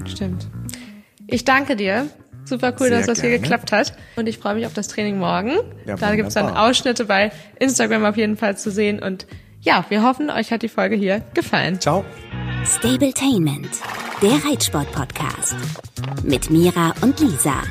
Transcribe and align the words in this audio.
Stimmt. 0.07 0.47
Ich 1.27 1.45
danke 1.45 1.75
dir. 1.75 2.07
Super 2.45 2.75
cool, 2.81 2.89
Sehr 2.89 2.99
dass 2.99 3.07
das 3.07 3.21
gerne. 3.21 3.31
hier 3.31 3.39
geklappt 3.41 3.73
hat. 3.73 3.97
Und 4.17 4.29
ich 4.29 4.39
freue 4.39 4.55
mich 4.55 4.67
auf 4.67 4.75
das 4.75 4.89
Training 4.89 5.19
morgen. 5.19 5.57
Ja, 5.87 5.97
da 5.97 6.15
gibt's 6.15 6.35
dann 6.35 6.49
Ausschnitte 6.49 7.05
bei 7.05 7.33
Instagram 7.59 8.05
auf 8.05 8.17
jeden 8.17 8.37
Fall 8.37 8.57
zu 8.57 8.71
sehen 8.71 9.01
und 9.01 9.27
ja, 9.63 9.85
wir 9.89 10.03
hoffen, 10.03 10.31
euch 10.31 10.53
hat 10.53 10.63
die 10.63 10.69
Folge 10.69 10.97
hier 10.97 11.21
gefallen. 11.35 11.81
Ciao. 11.81 12.05
Stabletainment, 12.65 13.69
der 14.23 14.33
Reitsport-Podcast. 14.45 15.57
Mit 16.23 16.51
Mira 16.51 16.95
und 17.03 17.21
Lisa. 17.21 17.63